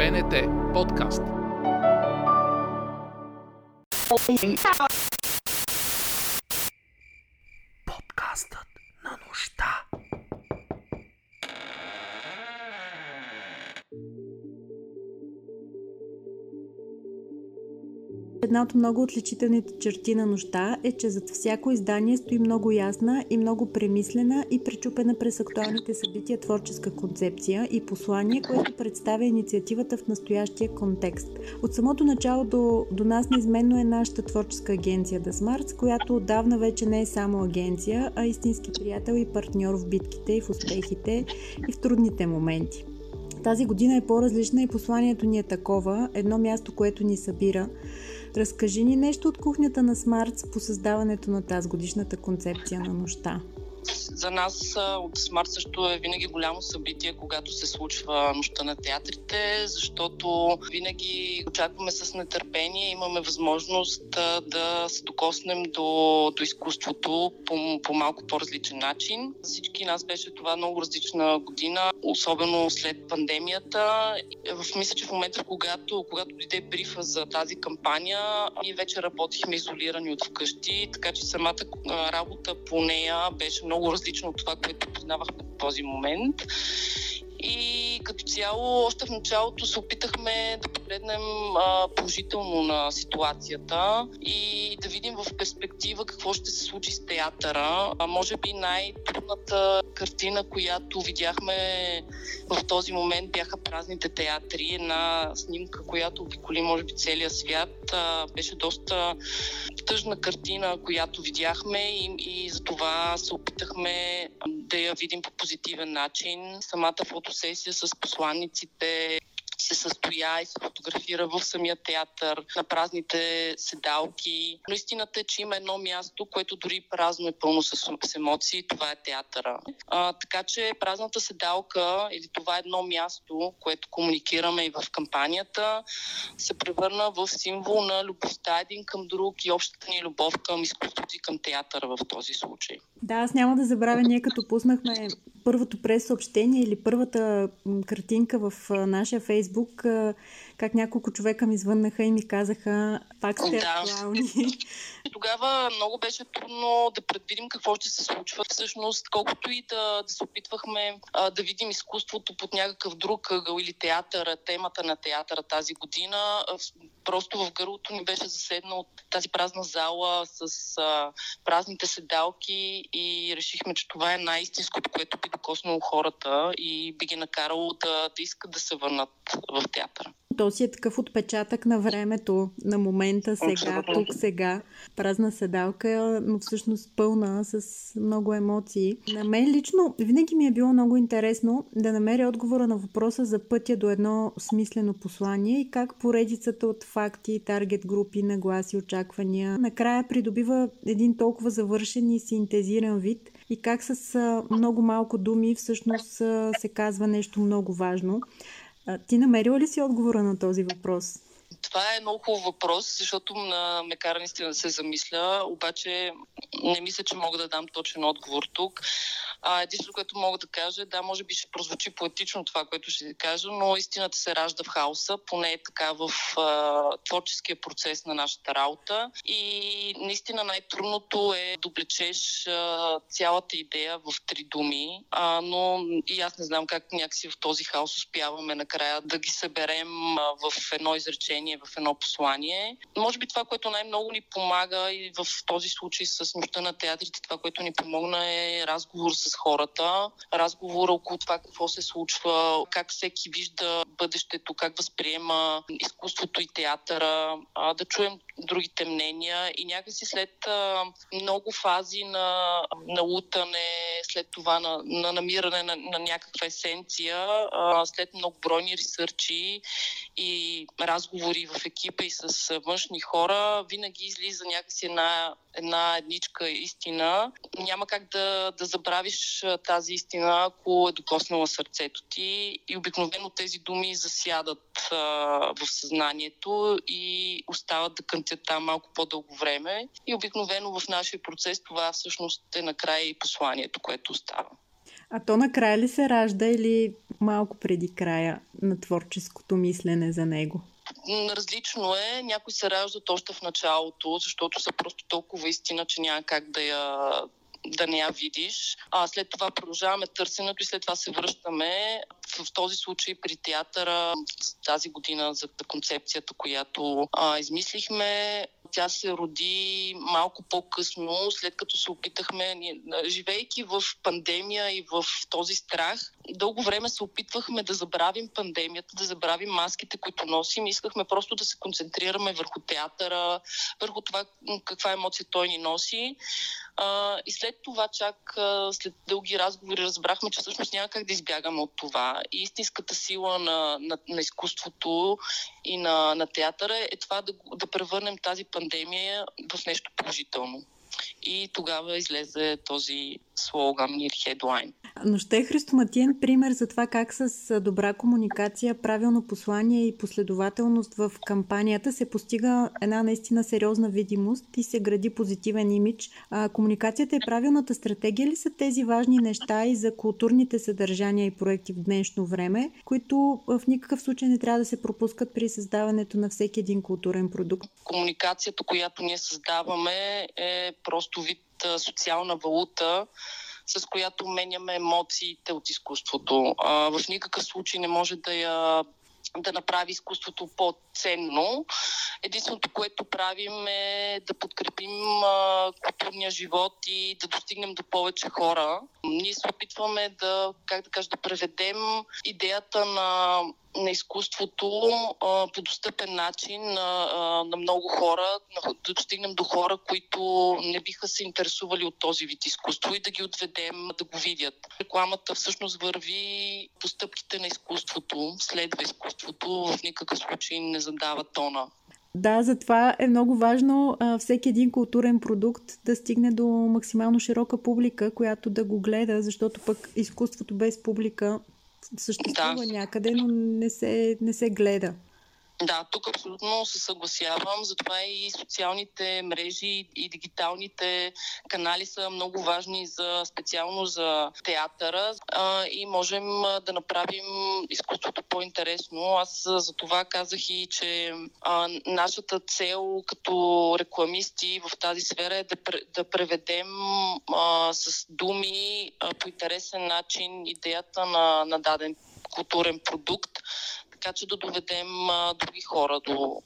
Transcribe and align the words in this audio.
БНТ 0.00 0.48
подкаст. 0.72 1.20
Една 18.50 18.62
от 18.62 18.74
много 18.74 19.02
отличителните 19.02 19.72
черти 19.78 20.14
на 20.14 20.26
нощта 20.26 20.76
е, 20.82 20.92
че 20.92 21.10
зад 21.10 21.30
всяко 21.30 21.70
издание 21.70 22.16
стои 22.16 22.38
много 22.38 22.70
ясна 22.70 23.24
и 23.30 23.36
много 23.36 23.66
премислена 23.66 24.44
и 24.50 24.64
пречупена 24.64 25.14
през 25.14 25.40
актуалните 25.40 25.94
събития 25.94 26.40
творческа 26.40 26.90
концепция 26.90 27.68
и 27.70 27.80
послание, 27.86 28.42
което 28.42 28.76
представя 28.76 29.24
инициативата 29.24 29.96
в 29.96 30.08
настоящия 30.08 30.74
контекст. 30.74 31.28
От 31.62 31.74
самото 31.74 32.04
начало 32.04 32.44
до, 32.44 32.86
до 32.92 33.04
нас 33.04 33.30
неизменно 33.30 33.78
е 33.78 33.84
нашата 33.84 34.22
творческа 34.22 34.72
агенция 34.72 35.20
Smarts, 35.20 35.76
която 35.76 36.16
отдавна 36.16 36.58
вече 36.58 36.86
не 36.86 37.00
е 37.00 37.06
само 37.06 37.44
агенция, 37.44 38.12
а 38.16 38.26
истински 38.26 38.70
приятел 38.72 39.14
и 39.14 39.26
партньор 39.26 39.74
в 39.74 39.88
битките 39.88 40.32
и 40.32 40.40
в 40.40 40.50
успехите 40.50 41.24
и 41.68 41.72
в 41.72 41.78
трудните 41.78 42.26
моменти. 42.26 42.84
Тази 43.44 43.64
година 43.64 43.96
е 43.96 44.06
по-различна 44.06 44.62
и 44.62 44.66
посланието 44.66 45.26
ни 45.26 45.38
е 45.38 45.42
такова, 45.42 46.08
едно 46.14 46.38
място, 46.38 46.74
което 46.74 47.04
ни 47.04 47.16
събира. 47.16 47.68
Разкажи 48.36 48.84
ни 48.84 48.96
нещо 48.96 49.28
от 49.28 49.38
кухнята 49.38 49.82
на 49.82 49.96
Смартс 49.96 50.50
по 50.52 50.60
създаването 50.60 51.30
на 51.30 51.42
тази 51.42 51.68
годишната 51.68 52.16
концепция 52.16 52.80
на 52.80 52.94
нощта. 52.94 53.40
За 54.12 54.30
нас 54.30 54.76
от 54.76 55.18
Смарт 55.18 55.48
също 55.48 55.90
е 55.90 55.98
винаги 55.98 56.26
голямо 56.26 56.62
събитие, 56.62 57.12
когато 57.12 57.52
се 57.52 57.66
случва 57.66 58.32
нощта 58.36 58.64
на 58.64 58.76
театрите, 58.76 59.66
защото 59.66 60.58
винаги 60.70 61.44
очакваме 61.48 61.90
с 61.90 62.14
нетърпение, 62.14 62.90
имаме 62.90 63.20
възможност 63.20 64.10
да 64.46 64.86
се 64.88 65.02
докоснем 65.02 65.62
до, 65.62 66.32
до 66.36 66.42
изкуството 66.42 67.32
по, 67.46 67.80
по 67.82 67.94
малко 67.94 68.26
по-различен 68.26 68.78
начин. 68.78 69.34
За 69.42 69.52
всички 69.52 69.84
нас 69.84 70.04
беше 70.04 70.34
това 70.34 70.56
много 70.56 70.80
различна 70.80 71.38
година, 71.38 71.92
особено 72.02 72.70
след 72.70 73.08
пандемията. 73.08 74.14
В, 74.54 74.76
мисля, 74.76 74.94
че 74.94 75.04
в 75.04 75.12
момента, 75.12 75.44
когато, 75.44 76.04
когато 76.10 76.30
дойде 76.30 76.60
брифа 76.60 77.02
за 77.02 77.26
тази 77.26 77.56
кампания, 77.56 78.20
ние 78.62 78.74
вече 78.74 79.02
работихме 79.02 79.56
изолирани 79.56 80.12
от 80.12 80.24
вкъщи, 80.24 80.88
така 80.92 81.12
че 81.12 81.24
самата 81.24 81.54
работа 81.88 82.64
по 82.64 82.80
нея 82.80 83.30
беше 83.30 83.66
много 83.70 83.92
различно 83.92 84.28
от 84.28 84.36
това, 84.36 84.56
което 84.56 84.92
познавахме 84.92 85.44
в 85.54 85.58
този 85.58 85.82
момент. 85.82 86.36
И 87.42 88.00
като 88.04 88.24
цяло, 88.24 88.84
още 88.86 89.06
в 89.06 89.10
началото 89.10 89.66
се 89.66 89.78
опитахме 89.78 90.58
да 90.62 90.68
погледнем 90.68 91.20
а, 91.56 91.88
положително 91.96 92.62
на 92.62 92.90
ситуацията 92.90 94.08
и 94.20 94.76
да 94.82 94.88
видим 94.88 95.14
в 95.16 95.36
перспектива 95.36 96.06
какво 96.06 96.32
ще 96.32 96.50
се 96.50 96.64
случи 96.64 96.92
с 96.92 97.06
театъра. 97.06 97.92
А, 97.98 98.06
може 98.06 98.36
би 98.36 98.52
най-трудната 98.52 99.82
картина, 99.94 100.44
която 100.44 101.00
видяхме 101.00 101.56
в 102.48 102.64
този 102.64 102.92
момент 102.92 103.32
бяха 103.32 103.56
празните 103.56 104.08
театри. 104.08 104.74
Една 104.74 105.32
снимка, 105.34 105.82
която 105.86 106.22
обиколи 106.22 106.62
може 106.62 106.84
би 106.84 106.92
целия 106.96 107.30
свят. 107.30 107.92
А, 107.92 108.26
беше 108.26 108.56
доста 108.56 109.14
тъжна 109.86 110.20
картина, 110.20 110.78
която 110.84 111.22
видяхме 111.22 111.78
и, 111.78 112.14
и 112.18 112.50
за 112.50 112.64
това 112.64 113.16
се 113.16 113.34
опитахме 113.34 114.28
да 114.46 114.78
я 114.78 114.94
видим 114.94 115.22
по 115.22 115.30
позитивен 115.30 115.92
начин. 115.92 116.56
Самата 116.60 117.04
фотосесия 117.30 117.72
с 117.72 117.96
посланниците 118.00 119.20
се 119.58 119.74
състоя 119.74 120.40
и 120.42 120.46
се 120.46 120.52
фотографира 120.62 121.28
в 121.28 121.44
самия 121.44 121.76
театър, 121.76 122.44
на 122.56 122.64
празните 122.64 123.54
седалки. 123.58 124.60
Но 124.68 124.74
истината 124.74 125.20
е, 125.20 125.24
че 125.24 125.42
има 125.42 125.56
едно 125.56 125.78
място, 125.78 126.26
което 126.30 126.56
дори 126.56 126.86
празно 126.90 127.28
е 127.28 127.32
пълно 127.32 127.62
с, 127.62 127.76
с 128.04 128.14
емоции. 128.16 128.66
Това 128.68 128.90
е 128.90 129.02
театъра. 129.04 129.58
А, 129.86 130.12
така 130.12 130.42
че 130.42 130.72
празната 130.80 131.20
седалка 131.20 132.08
или 132.12 132.28
това 132.32 132.56
е 132.56 132.58
едно 132.58 132.82
място, 132.82 133.52
което 133.60 133.88
комуникираме 133.90 134.64
и 134.64 134.70
в 134.70 134.90
кампанията, 134.92 135.82
се 136.38 136.54
превърна 136.54 137.10
в 137.10 137.28
символ 137.28 137.84
на 137.84 138.04
любовта 138.04 138.60
един 138.60 138.84
към 138.84 139.06
друг 139.06 139.44
и 139.44 139.50
общата 139.50 139.86
ни 139.90 140.02
любов 140.02 140.34
към 140.44 140.62
изкуството 140.62 141.16
и 141.16 141.18
към 141.18 141.38
театъра 141.38 141.88
в 141.88 141.98
този 142.08 142.34
случай. 142.34 142.76
Да, 143.02 143.14
аз 143.14 143.34
няма 143.34 143.56
да 143.56 143.64
забравя, 143.66 144.02
ние 144.02 144.22
като 144.22 144.48
пуснахме 144.48 145.08
първото 145.44 145.82
прес-съобщение 145.82 146.62
или 146.62 146.82
първата 146.82 147.48
картинка 147.86 148.38
в 148.38 148.52
нашия 148.70 149.20
фейсбук, 149.20 149.84
как 150.56 150.74
няколко 150.74 151.12
човека 151.12 151.46
ми 151.46 151.58
звъннаха 151.58 152.02
и 152.02 152.12
ми 152.12 152.28
казаха, 152.28 153.00
пак 153.20 153.38
сте 153.38 153.58
да. 153.58 153.82
актуални. 153.84 154.22
Тогава 155.12 155.70
много 155.76 155.98
беше 155.98 156.24
трудно 156.24 156.92
да 156.94 157.00
предвидим 157.00 157.48
какво 157.48 157.74
ще 157.74 157.88
се 157.88 158.04
случва. 158.04 158.44
Всъщност, 158.50 159.08
колкото 159.08 159.50
и 159.50 159.62
да, 159.68 160.02
да 160.02 160.08
се 160.08 160.24
опитвахме 160.24 161.00
а, 161.12 161.30
да 161.30 161.42
видим 161.42 161.70
изкуството 161.70 162.36
под 162.36 162.54
някакъв 162.54 162.94
друг 162.94 163.30
ъгъл 163.30 163.58
или 163.58 163.72
театъра, 163.72 164.36
темата 164.36 164.84
на 164.84 164.96
театъра 164.96 165.42
тази 165.42 165.74
година, 165.74 166.44
а, 166.48 166.58
просто 167.04 167.38
в 167.38 167.52
гърлото 167.52 167.92
ни 167.92 168.04
беше 168.04 168.28
заседна 168.28 168.74
от 168.74 168.88
тази 169.10 169.28
празна 169.28 169.62
зала 169.62 170.26
с 170.26 170.78
а, 170.78 171.12
празните 171.44 171.86
седалки 171.86 172.84
и 172.92 173.34
решихме, 173.36 173.74
че 173.74 173.88
това 173.88 174.14
е 174.14 174.18
най-истинското, 174.18 174.90
което 174.90 175.18
би 175.18 175.29
докоснало 175.32 175.80
хората 175.80 176.52
и 176.58 176.96
би 176.98 177.06
ги 177.06 177.16
накарало 177.16 177.72
да, 177.72 178.08
да 178.16 178.22
искат 178.22 178.50
да 178.50 178.60
се 178.60 178.76
върнат 178.76 179.10
в 179.52 179.62
театъра. 179.72 180.12
То 180.36 180.50
си 180.50 180.64
е 180.64 180.70
такъв 180.70 180.98
отпечатък 180.98 181.66
на 181.66 181.80
времето, 181.80 182.50
на 182.64 182.78
момента, 182.78 183.36
сега, 183.36 183.52
Абсолютно. 183.52 183.94
тук, 183.94 184.14
сега. 184.14 184.62
Празна 184.96 185.32
седалка, 185.32 186.20
но 186.22 186.38
всъщност 186.38 186.92
пълна 186.96 187.44
с 187.44 187.62
много 188.00 188.34
емоции. 188.34 188.96
На 189.12 189.24
мен 189.24 189.50
лично 189.50 189.94
винаги 189.98 190.34
ми 190.34 190.46
е 190.46 190.50
било 190.50 190.72
много 190.72 190.96
интересно 190.96 191.66
да 191.76 191.92
намеря 191.92 192.28
отговора 192.28 192.66
на 192.66 192.76
въпроса 192.76 193.24
за 193.24 193.38
пътя 193.38 193.76
до 193.76 193.90
едно 193.90 194.32
смислено 194.38 194.94
послание 194.94 195.60
и 195.60 195.70
как 195.70 195.98
поредицата 195.98 196.66
от 196.66 196.84
факти, 196.84 197.42
таргет 197.44 197.86
групи, 197.86 198.22
нагласи, 198.22 198.76
очаквания 198.76 199.58
накрая 199.58 200.08
придобива 200.08 200.68
един 200.86 201.16
толкова 201.16 201.50
завършен 201.50 202.10
и 202.10 202.20
синтезиран 202.20 202.98
вид 202.98 203.30
и 203.50 203.62
как 203.62 203.82
с 203.82 204.18
много 204.50 204.82
малко 204.82 205.18
думи 205.18 205.54
всъщност 205.54 206.12
се 206.60 206.68
казва 206.74 207.06
нещо 207.06 207.40
много 207.40 207.72
важно. 207.72 208.20
Ти 209.06 209.18
намерила 209.18 209.60
ли 209.60 209.66
си 209.66 209.82
отговора 209.82 210.22
на 210.22 210.38
този 210.38 210.62
въпрос? 210.62 211.18
Това 211.62 211.96
е 211.96 212.00
много 212.00 212.18
хубав 212.18 212.44
въпрос, 212.44 212.98
защото 212.98 213.34
на 213.34 213.82
ме 213.82 213.96
кара 213.96 214.18
наистина 214.18 214.48
да 214.48 214.54
се 214.54 214.68
замисля, 214.68 215.42
обаче 215.44 216.12
не 216.62 216.80
мисля, 216.80 217.04
че 217.04 217.16
мога 217.16 217.38
да 217.38 217.48
дам 217.48 217.68
точен 217.68 218.04
отговор 218.04 218.42
тук. 218.52 218.80
А, 219.42 219.66
което 219.92 220.18
мога 220.18 220.38
да 220.38 220.46
кажа, 220.46 220.86
да, 220.86 221.02
може 221.02 221.24
би 221.24 221.34
ще 221.34 221.50
прозвучи 221.50 221.90
поетично 221.90 222.44
това, 222.44 222.64
което 222.64 222.90
ще 222.90 223.14
кажа, 223.14 223.48
но 223.52 223.76
истината 223.76 224.18
се 224.18 224.36
ражда 224.36 224.64
в 224.64 224.68
хаоса, 224.68 225.18
поне 225.26 225.52
е 225.52 225.62
така 225.62 225.92
в 225.92 226.10
а, 226.38 226.96
творческия 227.04 227.60
процес 227.60 228.06
на 228.06 228.14
нашата 228.14 228.54
работа. 228.54 229.10
И 229.24 229.94
наистина 229.98 230.44
най-трудното 230.44 231.34
е 231.36 231.56
да 231.62 231.68
облечеш 231.68 232.46
а, 232.46 233.00
цялата 233.08 233.56
идея 233.56 233.98
в 233.98 234.14
три 234.26 234.44
думи, 234.44 235.04
а, 235.10 235.40
но 235.40 235.84
и 236.06 236.20
аз 236.20 236.38
не 236.38 236.44
знам 236.44 236.66
как 236.66 236.92
някакси 236.92 237.28
в 237.28 237.40
този 237.40 237.64
хаос 237.64 237.96
успяваме 237.96 238.54
накрая 238.54 239.00
да 239.00 239.18
ги 239.18 239.30
съберем 239.30 240.18
а, 240.18 240.50
в 240.50 240.72
едно 240.72 240.94
изречение, 240.94 241.39
в 241.40 241.76
едно 241.76 241.94
послание. 241.94 242.76
Може 242.96 243.18
би 243.18 243.26
това, 243.26 243.44
което 243.44 243.70
най-много 243.70 244.12
ни 244.12 244.20
помага 244.20 244.92
и 244.92 245.12
в 245.18 245.26
този 245.46 245.68
случай 245.68 246.06
с 246.06 246.34
нощта 246.34 246.60
на 246.60 246.72
театрите, 246.72 247.22
това, 247.22 247.38
което 247.38 247.62
ни 247.62 247.72
помогна 247.72 248.26
е 248.26 248.66
разговор 248.66 249.10
с 249.12 249.34
хората, 249.34 250.10
разговор 250.34 250.88
около 250.88 251.18
това 251.18 251.38
какво 251.38 251.68
се 251.68 251.82
случва, 251.82 252.64
как 252.70 252.90
всеки 252.90 253.30
вижда 253.30 253.84
бъдещето, 253.86 254.54
как 254.54 254.76
възприема 254.76 255.62
изкуството 255.80 256.40
и 256.40 256.48
театъра, 256.54 257.36
да 257.78 257.84
чуем 257.84 258.20
другите 258.38 258.84
мнения 258.84 259.52
и 259.56 259.64
някакси 259.64 260.06
след 260.06 260.48
много 261.14 261.52
фази 261.52 262.04
на, 262.04 262.60
на 262.88 263.02
лутане, 263.02 264.00
след 264.02 264.26
това 264.30 264.60
на, 264.60 264.80
на 264.84 265.12
намиране 265.12 265.62
на, 265.62 265.76
на 265.76 265.98
някаква 265.98 266.46
есенция, 266.46 267.28
след 267.84 268.14
многобройни 268.14 268.76
ресърчи 268.76 269.60
и 270.16 270.66
разговори 270.80 271.29
в 271.30 271.66
екипа 271.66 272.04
и 272.04 272.10
с 272.10 272.60
външни 272.66 273.00
хора, 273.00 273.64
винаги 273.70 274.04
излиза 274.04 274.44
някакси 274.44 274.86
една, 274.86 275.34
една 275.54 275.96
едничка 275.96 276.50
истина. 276.50 277.32
Няма 277.58 277.86
как 277.86 278.10
да, 278.12 278.52
да 278.58 278.64
забравиш 278.64 279.44
тази 279.66 279.94
истина, 279.94 280.44
ако 280.44 280.88
е 280.88 280.92
докоснала 280.92 281.46
сърцето 281.46 282.02
ти. 282.10 282.58
И 282.68 282.76
обикновено 282.76 283.30
тези 283.30 283.58
думи 283.58 283.94
засядат 283.94 284.88
а, 284.92 284.96
в 285.60 285.66
съзнанието 285.66 286.78
и 286.86 287.44
остават 287.48 287.94
да 287.94 288.02
кънтят 288.02 288.40
там 288.46 288.64
малко 288.64 288.90
по-дълго 288.94 289.34
време. 289.34 289.88
И 290.06 290.14
обикновено 290.14 290.80
в 290.80 290.88
нашия 290.88 291.22
процес 291.22 291.60
това 291.64 291.92
всъщност 291.92 292.42
е 292.56 292.62
накрая 292.62 293.08
и 293.08 293.18
посланието, 293.18 293.80
което 293.80 294.12
остава. 294.12 294.50
А 295.10 295.20
то 295.20 295.36
накрая 295.36 295.78
ли 295.78 295.88
се 295.88 296.08
ражда 296.08 296.46
или 296.46 296.94
малко 297.20 297.56
преди 297.56 297.94
края 297.94 298.40
на 298.62 298.80
творческото 298.80 299.56
мислене 299.56 300.12
за 300.12 300.26
него? 300.26 300.60
Различно 301.10 301.94
е. 301.94 302.22
Някой 302.22 302.52
се 302.52 302.70
раждат 302.70 303.10
още 303.10 303.32
в 303.32 303.42
началото, 303.42 304.18
защото 304.18 304.60
са 304.60 304.72
просто 304.72 305.04
толкова 305.08 305.48
истина, 305.48 305.84
че 305.86 306.00
няма 306.00 306.22
как 306.22 306.50
да 306.50 306.62
я 306.62 307.12
да 307.66 307.86
не 307.86 307.98
я 307.98 308.10
видиш. 308.10 308.76
А 308.90 309.06
след 309.06 309.30
това 309.30 309.50
продължаваме 309.50 310.06
търсенето 310.06 310.62
и 310.62 310.66
след 310.66 310.82
това 310.82 310.96
се 310.96 311.10
връщаме. 311.10 312.02
В 312.38 312.52
този 312.52 312.76
случай 312.76 313.14
при 313.14 313.36
театъра 313.36 314.14
тази 314.64 314.88
година 314.88 315.34
за 315.34 315.48
концепцията, 315.68 316.34
която 316.34 317.08
а, 317.12 317.38
измислихме, 317.38 318.46
тя 318.72 318.88
се 318.88 319.12
роди 319.12 319.94
малко 319.98 320.42
по-късно, 320.42 321.30
след 321.30 321.56
като 321.56 321.76
се 321.76 321.90
опитахме, 321.90 322.54
живейки 323.06 323.62
в 323.62 323.82
пандемия 324.02 324.70
и 324.70 324.86
в 324.92 325.04
този 325.30 325.54
страх, 325.54 326.00
дълго 326.30 326.62
време 326.62 326.88
се 326.88 327.04
опитвахме 327.04 327.62
да 327.62 327.74
забравим 327.74 328.28
пандемията, 328.34 328.96
да 328.96 329.04
забравим 329.04 329.50
маските, 329.50 329.98
които 329.98 330.26
носим. 330.26 330.66
Искахме 330.66 331.04
просто 331.04 331.34
да 331.34 331.44
се 331.44 331.56
концентрираме 331.58 332.32
върху 332.32 332.60
театъра, 332.60 333.40
върху 333.80 334.00
това 334.00 334.24
каква 334.64 334.92
емоция 334.92 335.26
той 335.30 335.48
ни 335.48 335.58
носи. 335.58 336.16
И 337.26 337.32
след 337.32 337.54
това, 337.62 337.88
чак 337.88 338.34
след 338.72 338.94
дълги 339.08 339.38
разговори, 339.38 339.82
разбрахме, 339.82 340.30
че 340.30 340.40
всъщност 340.40 340.72
няма 340.72 340.88
как 340.88 341.04
да 341.04 341.12
избягаме 341.12 341.60
от 341.60 341.72
това. 341.76 342.22
И 342.32 342.42
истинската 342.42 342.94
сила 342.94 343.38
на, 343.38 343.78
на, 343.80 343.98
на 344.08 344.20
изкуството 344.20 345.18
и 345.64 345.76
на, 345.76 346.14
на 346.14 346.26
театъра 346.26 346.76
е 346.76 346.96
това 346.96 347.22
да, 347.22 347.32
да 347.56 347.66
превърнем 347.66 348.18
тази 348.18 348.44
пандемия 348.44 349.26
в 349.52 349.66
нещо 349.66 349.90
положително. 349.96 350.62
И 351.22 351.48
тогава 351.52 351.96
излезе 351.96 352.56
този 352.64 353.18
слоган 353.34 354.00
или 354.00 354.10
хедлайн. 354.24 354.72
Но 355.04 355.18
ще 355.18 355.36
е 355.36 355.44
хрестоматиен 355.44 356.18
пример 356.20 356.52
за 356.52 356.66
това 356.66 356.86
как 356.86 357.14
с 357.14 357.60
добра 357.60 357.94
комуникация, 357.94 358.82
правилно 358.82 359.26
послание 359.26 359.86
и 359.86 359.98
последователност 359.98 360.94
в 360.94 361.12
кампанията 361.26 361.92
се 361.92 362.10
постига 362.10 362.70
една 362.82 363.02
наистина 363.02 363.44
сериозна 363.44 363.88
видимост 363.88 364.44
и 364.56 364.62
се 364.62 364.80
гради 364.80 365.10
позитивен 365.10 365.70
имидж. 365.70 366.10
А, 366.30 366.48
комуникацията 366.48 367.16
и 367.16 367.20
правилната 367.26 367.74
стратегия 367.74 368.28
ли 368.28 368.36
са 368.36 368.50
тези 368.58 368.84
важни 368.84 369.16
неща 369.18 369.66
и 369.66 369.76
за 369.76 369.96
културните 369.96 370.58
съдържания 370.58 371.26
и 371.26 371.30
проекти 371.30 371.72
в 371.72 371.82
днешно 371.82 372.26
време, 372.26 372.70
които 372.84 373.40
в 373.46 373.60
никакъв 373.68 374.00
случай 374.00 374.28
не 374.28 374.38
трябва 374.38 374.58
да 374.58 374.64
се 374.64 374.82
пропускат 374.82 375.34
при 375.34 375.48
създаването 375.48 376.18
на 376.18 376.28
всеки 376.28 376.60
един 376.60 376.82
културен 376.82 377.30
продукт? 377.30 377.70
Комуникацията, 377.84 378.64
която 378.64 379.02
ние 379.02 379.18
създаваме 379.18 380.26
е 380.36 380.72
просто 380.90 381.22
вид 381.22 381.42
социална 381.78 382.36
валута, 382.36 383.06
с 383.66 383.86
която 383.86 384.28
меняме 384.28 384.74
емоциите 384.74 385.52
от 385.52 385.70
изкуството. 385.70 386.54
А, 386.58 386.72
в 386.72 387.08
никакъв 387.08 387.44
случай 387.44 387.80
не 387.80 387.88
може 387.88 388.16
да 388.16 388.34
я 388.34 388.84
да 389.38 389.52
направи 389.52 389.92
изкуството 389.92 390.48
по-ценно. 390.56 391.66
Единственото, 392.22 392.72
което 392.72 393.04
правим 393.04 393.66
е 393.66 394.20
да 394.26 394.34
подкрепим 394.34 395.22
а, 395.24 395.72
културния 395.84 396.30
живот 396.30 396.72
и 396.86 397.16
да 397.20 397.28
достигнем 397.28 397.74
до 397.74 397.82
повече 397.82 398.28
хора. 398.28 398.80
Ние 399.04 399.34
се 399.34 399.48
опитваме 399.48 400.08
да, 400.08 400.52
как 400.66 400.84
да 400.84 400.90
кажа, 400.90 401.08
да 401.08 401.16
преведем 401.16 402.04
идеята 402.24 402.84
на 402.84 403.40
на 403.76 403.90
изкуството 403.90 404.80
а, 405.20 405.46
по 405.54 405.62
достъпен 405.62 406.14
начин 406.14 406.62
на, 406.62 407.10
а, 407.14 407.44
на 407.44 407.56
много 407.56 407.88
хора, 407.88 408.38
на, 408.54 408.74
да 408.86 408.94
достигнем 408.94 409.34
до 409.34 409.44
хора, 409.44 409.78
които 409.88 410.20
не 410.64 410.80
биха 410.80 411.08
се 411.08 411.24
интересували 411.24 411.84
от 411.84 411.98
този 411.98 412.26
вид 412.26 412.46
изкуство 412.46 412.94
и 412.94 413.00
да 413.00 413.10
ги 413.10 413.22
отведем 413.22 413.88
да 413.98 414.04
го 414.04 414.18
видят. 414.18 414.54
Рекламата 414.80 415.34
всъщност 415.34 415.82
върви 415.82 416.68
по 416.80 416.88
стъпките 416.88 417.38
на 417.38 417.46
изкуството, 417.46 418.34
следва 418.38 418.82
изкуството, 418.82 419.64
в 419.64 419.82
никакъв 419.82 420.18
случай 420.18 420.60
не 420.60 420.80
задава 420.80 421.24
тона. 421.24 421.66
Да, 422.14 422.42
затова 422.42 422.96
е 422.98 423.06
много 423.06 423.36
важно 423.36 423.96
а, 424.00 424.18
всеки 424.18 424.48
един 424.48 424.70
културен 424.70 425.20
продукт 425.20 425.64
да 425.84 425.96
стигне 425.96 426.30
до 426.30 426.46
максимално 426.46 427.20
широка 427.20 427.62
публика, 427.62 428.14
която 428.14 428.50
да 428.50 428.64
го 428.64 428.80
гледа, 428.80 429.22
защото 429.22 429.60
пък 429.66 429.90
изкуството 429.96 430.54
без 430.54 430.82
публика 430.82 431.40
съществува 431.98 432.66
да. 432.66 432.72
някъде, 432.72 433.10
но 433.10 433.28
не 433.28 433.70
се, 433.70 434.18
не 434.20 434.32
се 434.32 434.50
гледа. 434.50 434.94
Да, 435.62 435.84
тук 435.90 436.08
абсолютно 436.08 436.66
се 436.66 436.78
съгласявам. 436.78 437.64
Затова 437.64 438.02
и 438.02 438.30
социалните 438.30 439.22
мрежи 439.22 439.88
и 439.96 440.08
дигиталните 440.08 441.12
канали 441.48 441.86
са 441.86 442.10
много 442.10 442.42
важни 442.42 442.86
за, 442.86 443.22
специално 443.24 443.86
за 443.86 444.32
театъра 444.44 445.14
а, 445.32 445.66
и 445.66 445.86
можем 445.86 446.42
да 446.42 446.72
направим 446.72 447.24
изкуството 447.70 448.22
по-интересно. 448.22 449.16
Аз 449.16 449.42
за 449.46 449.72
това 449.72 450.04
казах 450.04 450.50
и, 450.50 450.66
че 450.70 451.12
а, 451.40 451.68
нашата 451.86 452.40
цел 452.40 453.02
като 453.06 453.76
рекламисти 453.78 454.60
в 454.68 454.78
тази 454.78 455.00
сфера 455.00 455.34
е 455.36 455.44
да, 455.44 455.56
да 455.94 456.10
преведем 456.10 456.68
а, 457.34 457.72
с 457.72 458.06
думи 458.10 458.92
а, 459.00 459.14
по 459.14 459.28
интересен 459.28 459.86
начин 459.86 460.46
идеята 460.46 461.06
на, 461.06 461.44
на 461.44 461.58
даден 461.58 461.96
културен 462.30 462.80
продукт 462.84 463.30
така 464.00 464.12
че 464.12 464.26
да 464.26 464.36
доведем 464.36 465.10
а, 465.10 465.34
други 465.34 465.60
хора 465.60 466.00
до, 466.06 466.42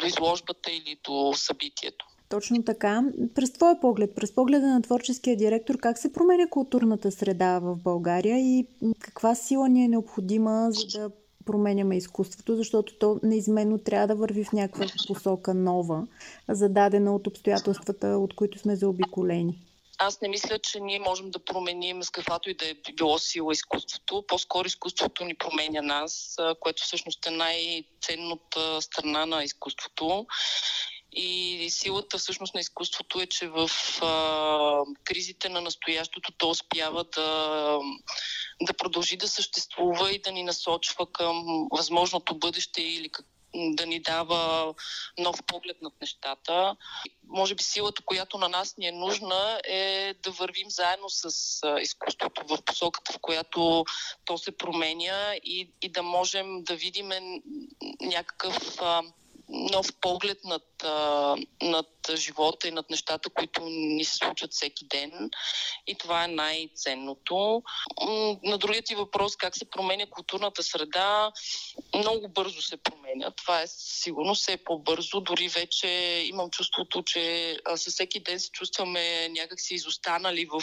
до 0.00 0.06
изложбата 0.06 0.70
или 0.70 0.96
до 1.04 1.32
събитието. 1.36 2.06
Точно 2.28 2.62
така. 2.64 3.02
През 3.34 3.52
твоя 3.52 3.80
поглед, 3.80 4.14
през 4.14 4.34
погледа 4.34 4.66
на 4.66 4.82
творческия 4.82 5.36
директор, 5.36 5.78
как 5.78 5.98
се 5.98 6.12
променя 6.12 6.46
културната 6.50 7.12
среда 7.12 7.58
в 7.58 7.76
България 7.76 8.38
и 8.38 8.66
каква 9.00 9.34
сила 9.34 9.68
ни 9.68 9.84
е 9.84 9.88
необходима, 9.88 10.68
за 10.70 10.98
да 10.98 11.10
променяме 11.44 11.96
изкуството, 11.96 12.56
защото 12.56 12.98
то 12.98 13.20
неизменно 13.22 13.78
трябва 13.78 14.06
да 14.06 14.14
върви 14.14 14.44
в 14.44 14.52
някаква 14.52 14.86
посока 15.06 15.54
нова, 15.54 16.06
зададена 16.48 17.14
от 17.14 17.26
обстоятелствата, 17.26 18.06
от 18.08 18.34
които 18.34 18.58
сме 18.58 18.76
заобиколени? 18.76 19.58
Аз 19.98 20.20
не 20.20 20.28
мисля, 20.28 20.58
че 20.58 20.80
ние 20.80 20.98
можем 20.98 21.30
да 21.30 21.44
променим 21.44 22.02
с 22.02 22.10
каквато 22.10 22.50
и 22.50 22.54
да 22.54 22.70
е 22.70 22.74
било 22.92 23.18
сила 23.18 23.52
изкуството. 23.52 24.24
По-скоро 24.28 24.66
изкуството 24.66 25.24
ни 25.24 25.34
променя 25.34 25.82
нас, 25.82 26.36
което 26.60 26.82
всъщност 26.82 27.26
е 27.26 27.30
най-ценната 27.30 28.82
страна 28.82 29.26
на 29.26 29.44
изкуството. 29.44 30.26
И 31.14 31.66
силата 31.70 32.18
всъщност 32.18 32.54
на 32.54 32.60
изкуството 32.60 33.20
е, 33.20 33.26
че 33.26 33.48
в 33.48 33.70
а, 34.02 34.82
кризите 35.04 35.48
на 35.48 35.60
настоящото 35.60 36.32
то 36.38 36.50
успява 36.50 37.04
да, 37.04 37.78
да 38.62 38.74
продължи 38.74 39.16
да 39.16 39.28
съществува 39.28 40.12
и 40.12 40.18
да 40.18 40.32
ни 40.32 40.42
насочва 40.42 41.12
към 41.12 41.66
възможното 41.72 42.38
бъдеще 42.38 42.82
или 42.82 43.10
да 43.54 43.86
ни 43.86 44.00
дава 44.00 44.74
нов 45.18 45.42
поглед 45.46 45.82
над 45.82 45.92
нещата. 46.00 46.76
Може 47.28 47.54
би 47.54 47.62
силата, 47.62 48.02
която 48.04 48.38
на 48.38 48.48
нас 48.48 48.76
ни 48.76 48.86
е 48.86 48.92
нужна, 48.92 49.60
е 49.64 50.14
да 50.22 50.30
вървим 50.30 50.70
заедно 50.70 51.08
с 51.08 51.30
изкуството 51.80 52.42
в 52.48 52.62
посоката, 52.62 53.12
в 53.12 53.18
която 53.18 53.84
то 54.24 54.38
се 54.38 54.56
променя 54.56 55.34
и, 55.34 55.72
и 55.82 55.88
да 55.88 56.02
можем 56.02 56.64
да 56.64 56.76
видим 56.76 57.10
някакъв 58.00 58.78
нов 59.52 59.86
поглед 60.00 60.38
над, 60.44 60.62
над 61.62 61.86
живота 62.16 62.68
и 62.68 62.70
над 62.70 62.90
нещата, 62.90 63.30
които 63.30 63.62
ни 63.68 64.04
се 64.04 64.16
случват 64.16 64.52
всеки 64.52 64.86
ден. 64.86 65.30
И 65.86 65.94
това 65.94 66.24
е 66.24 66.28
най-ценното. 66.28 67.62
На 68.42 68.58
другият 68.58 68.84
ти 68.84 68.94
въпрос, 68.94 69.36
как 69.36 69.56
се 69.56 69.70
променя 69.70 70.06
културната 70.10 70.62
среда, 70.62 71.32
много 71.94 72.28
бързо 72.28 72.62
се 72.62 72.76
променя. 72.76 73.30
Това 73.30 73.62
е 73.62 73.66
сигурно 73.66 74.34
все 74.34 74.52
е 74.52 74.64
по-бързо. 74.64 75.20
Дори 75.20 75.48
вече 75.48 75.88
имам 76.26 76.50
чувството, 76.50 77.02
че 77.02 77.56
със 77.76 77.94
всеки 77.94 78.20
ден 78.20 78.40
се 78.40 78.50
чувстваме 78.50 79.28
някакси 79.28 79.74
изостанали 79.74 80.46
в 80.46 80.62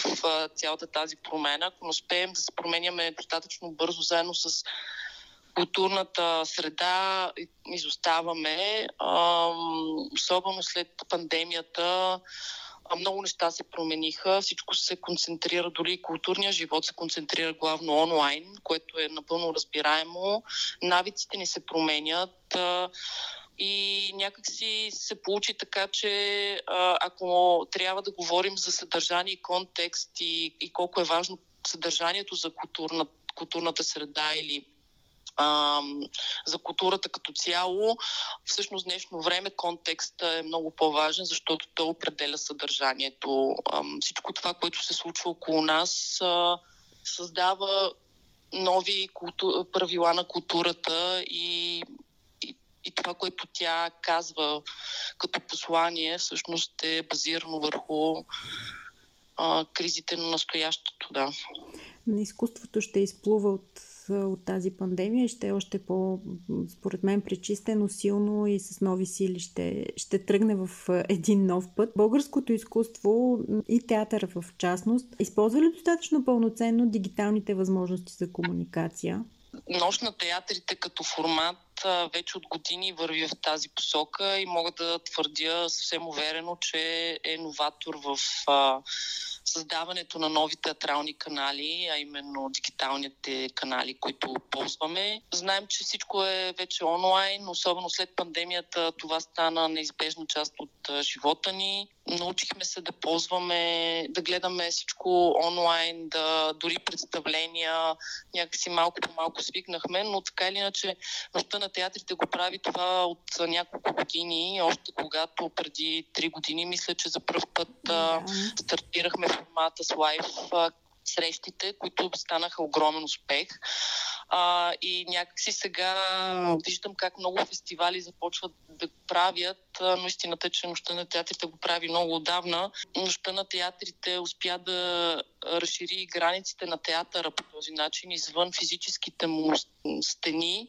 цялата 0.56 0.88
тази 0.88 1.16
промена. 1.16 1.66
Ако 1.66 1.86
не 1.86 1.90
успеем 1.90 2.34
да 2.34 2.42
се 2.42 2.52
променяме 2.56 3.12
достатъчно 3.12 3.72
бързо 3.72 4.02
заедно 4.02 4.34
с 4.34 4.64
културната 5.60 6.46
среда 6.46 7.32
изоставаме, 7.68 8.88
особено 10.14 10.64
след 10.64 10.88
пандемията. 11.10 12.20
Много 12.98 13.22
неща 13.22 13.52
се 13.52 13.64
промениха, 13.64 14.42
всичко 14.42 14.76
се 14.76 14.96
концентрира, 14.96 15.70
дори 15.70 15.94
и 15.94 16.02
културния 16.02 16.52
живот 16.52 16.86
се 16.86 16.94
концентрира 16.94 17.54
главно 17.54 17.98
онлайн, 17.98 18.44
което 18.64 19.00
е 19.00 19.08
напълно 19.08 19.54
разбираемо. 19.54 20.44
Навиците 20.82 21.38
ни 21.38 21.48
се 21.48 21.66
променят 21.66 22.58
и 23.58 24.12
някак 24.16 24.46
си 24.46 24.90
се 24.94 25.22
получи 25.22 25.54
така, 25.58 25.88
че 25.88 26.62
ако 27.02 27.68
трябва 27.72 28.02
да 28.02 28.12
говорим 28.12 28.58
за 28.58 28.72
съдържание 28.72 29.34
и 29.34 29.42
контекст 29.42 30.12
и, 30.20 30.56
и 30.62 30.74
колко 30.74 31.02
е 31.02 31.04
важно 31.04 31.38
съдържанието 31.68 32.36
за 32.36 32.50
културна, 32.56 33.06
културната 33.36 33.84
среда 33.84 34.32
или 34.36 34.66
за 36.46 36.58
културата 36.58 37.10
като 37.10 37.34
цяло. 37.34 37.98
Всъщност 38.46 38.86
днешно 38.86 39.22
време 39.22 39.50
контекста 39.50 40.38
е 40.38 40.44
много 40.44 40.72
по-важен, 40.72 41.26
защото 41.26 41.68
той 41.76 41.86
определя 41.86 42.38
съдържанието. 42.38 43.56
Всичко 44.02 44.34
това, 44.34 44.54
което 44.54 44.84
се 44.84 44.94
случва 44.94 45.32
около 45.32 45.62
нас, 45.62 46.22
създава 47.04 47.92
нови 48.54 49.08
култу... 49.14 49.66
правила 49.72 50.14
на 50.14 50.24
културата 50.24 51.24
и, 51.28 51.84
и, 52.42 52.56
и 52.86 52.92
това, 52.92 53.14
което 53.14 53.48
тя 53.54 53.92
казва 54.02 54.62
като 55.18 55.40
послание, 55.40 56.18
всъщност 56.18 56.84
е 56.84 57.02
базирано 57.02 57.60
върху 57.60 58.24
а, 59.38 59.66
кризите 59.74 60.18
на 60.18 60.28
настоящето. 60.28 61.08
Да. 61.14 61.32
На 62.08 62.22
изкуството 62.22 62.82
ще 62.82 63.00
изплува 63.00 63.54
от 63.54 63.82
от 64.10 64.46
тази 64.46 64.72
пандемия 64.72 65.28
ще 65.28 65.48
е 65.48 65.52
още 65.52 65.80
по, 65.80 66.20
според 66.68 67.04
мен, 67.04 67.22
пречистено, 67.22 67.90
силно 67.90 68.48
и 68.48 68.60
с 68.60 68.82
нови 68.82 69.06
сили 69.06 69.40
ще, 69.40 69.86
ще 69.96 70.26
тръгне 70.26 70.56
в 70.56 70.70
един 71.10 71.46
нов 71.46 71.66
път. 71.76 71.92
Българското 71.98 72.54
изкуство 72.54 73.40
и 73.68 73.88
театъра 73.88 74.28
в 74.28 74.46
частност 74.58 75.16
използва 75.20 75.62
ли 75.62 75.72
достатъчно 75.72 76.26
пълноценно 76.26 76.90
дигиталните 76.90 77.54
възможности 77.54 78.14
за 78.14 78.32
комуникация? 78.32 79.26
Нощ 79.70 80.02
на 80.02 80.12
театрите 80.12 80.76
като 80.76 81.04
формат 81.04 81.58
вече 82.14 82.38
от 82.38 82.48
години 82.48 82.94
върви 82.94 83.28
в 83.28 83.32
тази 83.42 83.70
посока 83.70 84.40
и 84.40 84.46
мога 84.46 84.72
да 84.72 85.00
твърдя 85.00 85.70
съвсем 85.70 86.08
уверено, 86.08 86.58
че 86.62 87.20
е 87.24 87.38
новатор 87.38 87.96
в 87.96 88.18
създаването 89.46 90.20
на 90.20 90.30
нови 90.30 90.56
театрални 90.56 91.18
канали, 91.18 91.90
а 91.94 91.98
именно 91.98 92.50
дигиталните 92.50 93.50
канали, 93.56 94.00
които 94.00 94.36
ползваме. 94.52 95.22
Знаем, 95.34 95.68
че 95.68 95.84
всичко 95.84 96.24
е 96.24 96.54
вече 96.58 96.86
онлайн, 96.86 97.48
особено 97.48 97.90
след 97.90 98.16
пандемията 98.16 98.92
това 98.92 99.20
стана 99.20 99.70
неизбежна 99.70 100.26
част 100.28 100.54
от 100.60 101.04
живота 101.04 101.54
ни. 101.54 101.88
Научихме 102.10 102.66
се 102.66 102.82
да 102.82 102.92
ползваме, 102.92 104.06
да 104.10 104.22
гледаме 104.22 104.72
всичко 104.72 105.36
онлайн, 105.44 106.10
да 106.10 106.54
дори 106.54 106.80
представления, 106.80 107.96
някакси 108.36 108.70
малко 108.70 109.02
по 109.02 109.14
малко 109.14 109.42
свикнахме, 109.42 110.04
но 110.04 110.22
така 110.22 110.48
или 110.48 110.58
иначе 110.58 110.96
нощта 111.36 111.60
на 111.60 111.70
театрите 111.70 112.14
го 112.14 112.26
прави 112.28 112.60
това 112.60 113.06
от 113.06 113.24
няколко 113.40 113.94
години, 113.94 114.62
още 114.62 114.92
когато 114.96 115.50
преди 115.50 116.08
три 116.14 116.30
години, 116.30 116.66
мисля, 116.66 116.96
че 116.96 117.10
за 117.10 117.20
първ 117.20 117.42
път 117.54 117.70
mm-hmm. 117.86 118.62
стартирахме 118.62 119.28
формата 119.28 119.84
с 119.84 119.96
лайв 119.96 120.26
срещите, 121.06 121.74
които 121.80 122.10
станаха 122.16 122.64
огромен 122.64 123.04
успех. 123.04 123.48
А, 124.30 124.74
и 124.82 125.06
някакси 125.10 125.52
сега 125.52 125.96
виждам 126.66 126.96
как 126.96 127.18
много 127.18 127.46
фестивали 127.46 128.02
започват 128.02 128.52
да 128.70 128.88
правят, 129.08 129.78
но 129.82 130.08
истината 130.08 130.48
е, 130.48 130.50
че 130.50 130.68
Нощта 130.68 130.94
на 130.94 131.06
театрите 131.06 131.46
го 131.46 131.58
прави 131.58 131.90
много 131.90 132.16
отдавна. 132.16 132.72
Нощта 132.96 133.32
на 133.32 133.46
театрите 133.46 134.20
успя 134.20 134.58
да 134.58 135.24
разшири 135.46 136.06
границите 136.06 136.66
на 136.66 136.78
театъра 136.78 137.32
по 137.32 137.44
този 137.44 137.72
начин, 137.72 138.12
извън 138.12 138.52
физическите 138.52 139.28
му 139.28 139.54
стени 140.02 140.68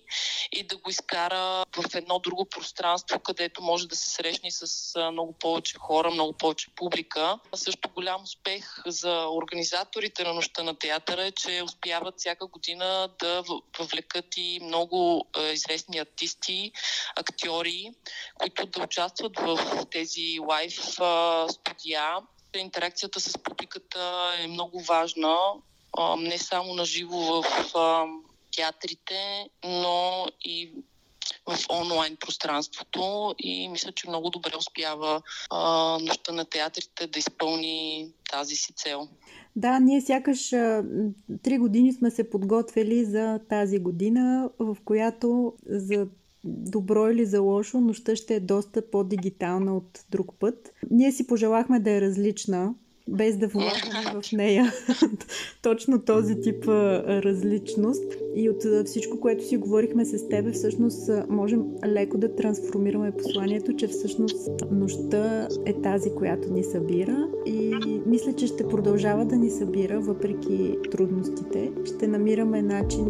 и 0.53 0.63
да 0.63 0.77
го 0.77 0.91
изкара 0.91 1.65
в 1.77 1.95
едно 1.95 2.19
друго 2.19 2.45
пространство, 2.45 3.21
където 3.21 3.63
може 3.63 3.89
да 3.89 3.97
се 3.97 4.11
срещне 4.11 4.51
с 4.51 4.95
много 5.13 5.33
повече 5.33 5.79
хора, 5.79 6.11
много 6.11 6.33
повече 6.33 6.71
публика. 6.77 7.39
Също 7.55 7.89
голям 7.89 8.23
успех 8.23 8.83
за 8.87 9.27
организаторите 9.29 10.25
на 10.25 10.33
Нощта 10.33 10.63
на 10.63 10.75
театъра 10.75 11.27
е, 11.27 11.33
че 11.33 11.63
успяват 11.65 12.15
всяка 12.19 12.47
година 12.47 13.09
да 13.19 13.43
въвлекат 13.79 14.27
и 14.37 14.61
много 14.63 15.27
известни 15.53 15.99
артисти, 15.99 16.73
актьори, 17.17 17.91
които 18.35 18.67
да 18.67 18.83
участват 18.83 19.39
в 19.39 19.87
тези 19.91 20.39
лайв 20.49 20.81
студия. 21.51 22.17
Интеракцията 22.57 23.21
с 23.21 23.39
публиката 23.39 24.35
е 24.39 24.47
много 24.47 24.81
важна, 24.81 25.37
не 26.19 26.39
само 26.39 26.75
на 26.75 26.85
живо 26.85 27.43
в 27.43 27.45
театрите, 28.57 29.49
но 29.65 30.27
и 30.45 30.73
в 31.47 31.59
онлайн 31.71 32.17
пространството 32.17 33.35
и 33.39 33.69
мисля, 33.69 33.93
че 33.93 34.09
много 34.09 34.31
добре 34.31 34.51
успява 34.59 35.23
а, 35.51 35.99
нощта 35.99 36.33
на 36.33 36.45
театрите 36.45 37.07
да 37.07 37.19
изпълни 37.19 38.09
тази 38.31 38.57
си 38.57 38.73
цел. 38.73 39.09
Да, 39.57 39.81
ние 39.81 40.01
сякаш 40.01 40.49
три 41.43 41.59
години 41.59 41.93
сме 41.93 42.11
се 42.11 42.31
подготвили 42.31 43.05
за 43.05 43.41
тази 43.49 43.79
година, 43.79 44.51
в 44.59 44.77
която 44.85 45.55
за 45.67 46.07
добро 46.45 47.11
или 47.11 47.27
за 47.27 47.41
лошо, 47.41 47.81
нощта 47.81 48.17
ще 48.17 48.35
е 48.35 48.41
доста 48.41 48.91
по-дигитална 48.91 49.77
от 49.77 50.05
друг 50.11 50.35
път. 50.39 50.73
Ние 50.91 51.13
си 51.13 51.27
пожелахме 51.27 51.81
да 51.81 51.91
е 51.91 52.01
различна, 52.01 52.75
без 53.09 53.37
да 53.37 53.49
влагаме 53.49 54.23
в 54.23 54.33
нея 54.33 54.73
точно 55.63 56.05
този 56.05 56.41
тип 56.41 56.69
различност. 57.09 58.15
И 58.35 58.51
от 58.51 58.87
всичко, 58.87 59.21
което 59.21 59.45
си 59.45 59.57
говорихме 59.57 60.05
с 60.05 60.29
тебе, 60.29 60.53
всъщност 60.53 61.11
можем 61.29 61.65
леко 61.87 62.19
да 62.19 62.35
трансформираме 62.35 63.13
посланието, 63.13 63.77
че 63.77 63.89
всъщност 63.89 64.51
нощта 64.71 65.49
е 65.67 65.73
тази, 65.73 66.11
която 66.15 66.53
ни 66.53 66.65
събира 66.65 67.29
и 67.47 67.75
мисля, 68.07 68.33
че 68.33 68.47
ще 68.47 68.69
продължава 68.69 69.25
да 69.25 69.37
ни 69.37 69.51
събира, 69.51 70.01
въпреки 70.01 70.77
трудностите. 70.91 71.73
Ще 71.85 72.07
намираме 72.07 72.63
начин 72.63 73.07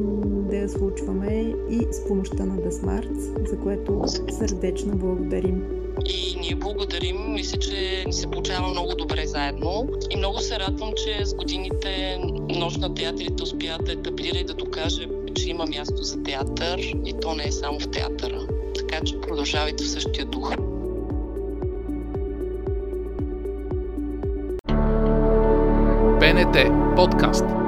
да 0.50 0.56
я 0.56 0.68
случваме 0.68 1.54
и 1.70 1.86
с 1.90 2.08
помощта 2.08 2.44
на 2.44 2.56
Smart, 2.56 3.48
за 3.48 3.58
което 3.58 4.02
сърдечно 4.30 4.96
благодарим. 4.96 5.79
И 6.06 6.36
ние 6.40 6.54
благодарим. 6.54 7.32
Мисля, 7.32 7.58
че 7.58 8.04
ни 8.06 8.12
се 8.12 8.26
получава 8.26 8.68
много 8.68 8.94
добре 8.94 9.26
заедно. 9.26 9.88
И 10.10 10.16
много 10.16 10.38
се 10.38 10.58
радвам, 10.58 10.92
че 10.96 11.24
с 11.24 11.34
годините 11.34 12.18
Нощ 12.48 12.78
на 12.78 12.94
театрите 12.94 13.42
успя 13.42 13.78
да 13.80 13.92
етаблира 13.92 14.38
и 14.38 14.44
да 14.44 14.54
докаже, 14.54 15.08
че 15.34 15.50
има 15.50 15.66
място 15.66 16.02
за 16.02 16.22
театър 16.22 16.78
и 16.78 17.14
то 17.20 17.34
не 17.34 17.44
е 17.44 17.52
само 17.52 17.80
в 17.80 17.90
театъра. 17.90 18.46
Така 18.74 19.00
че 19.04 19.20
продължавайте 19.20 19.84
в 19.84 19.90
същия 19.90 20.26
дух. 20.26 20.54
БНТ 26.20 26.56
подкаст 26.96 27.59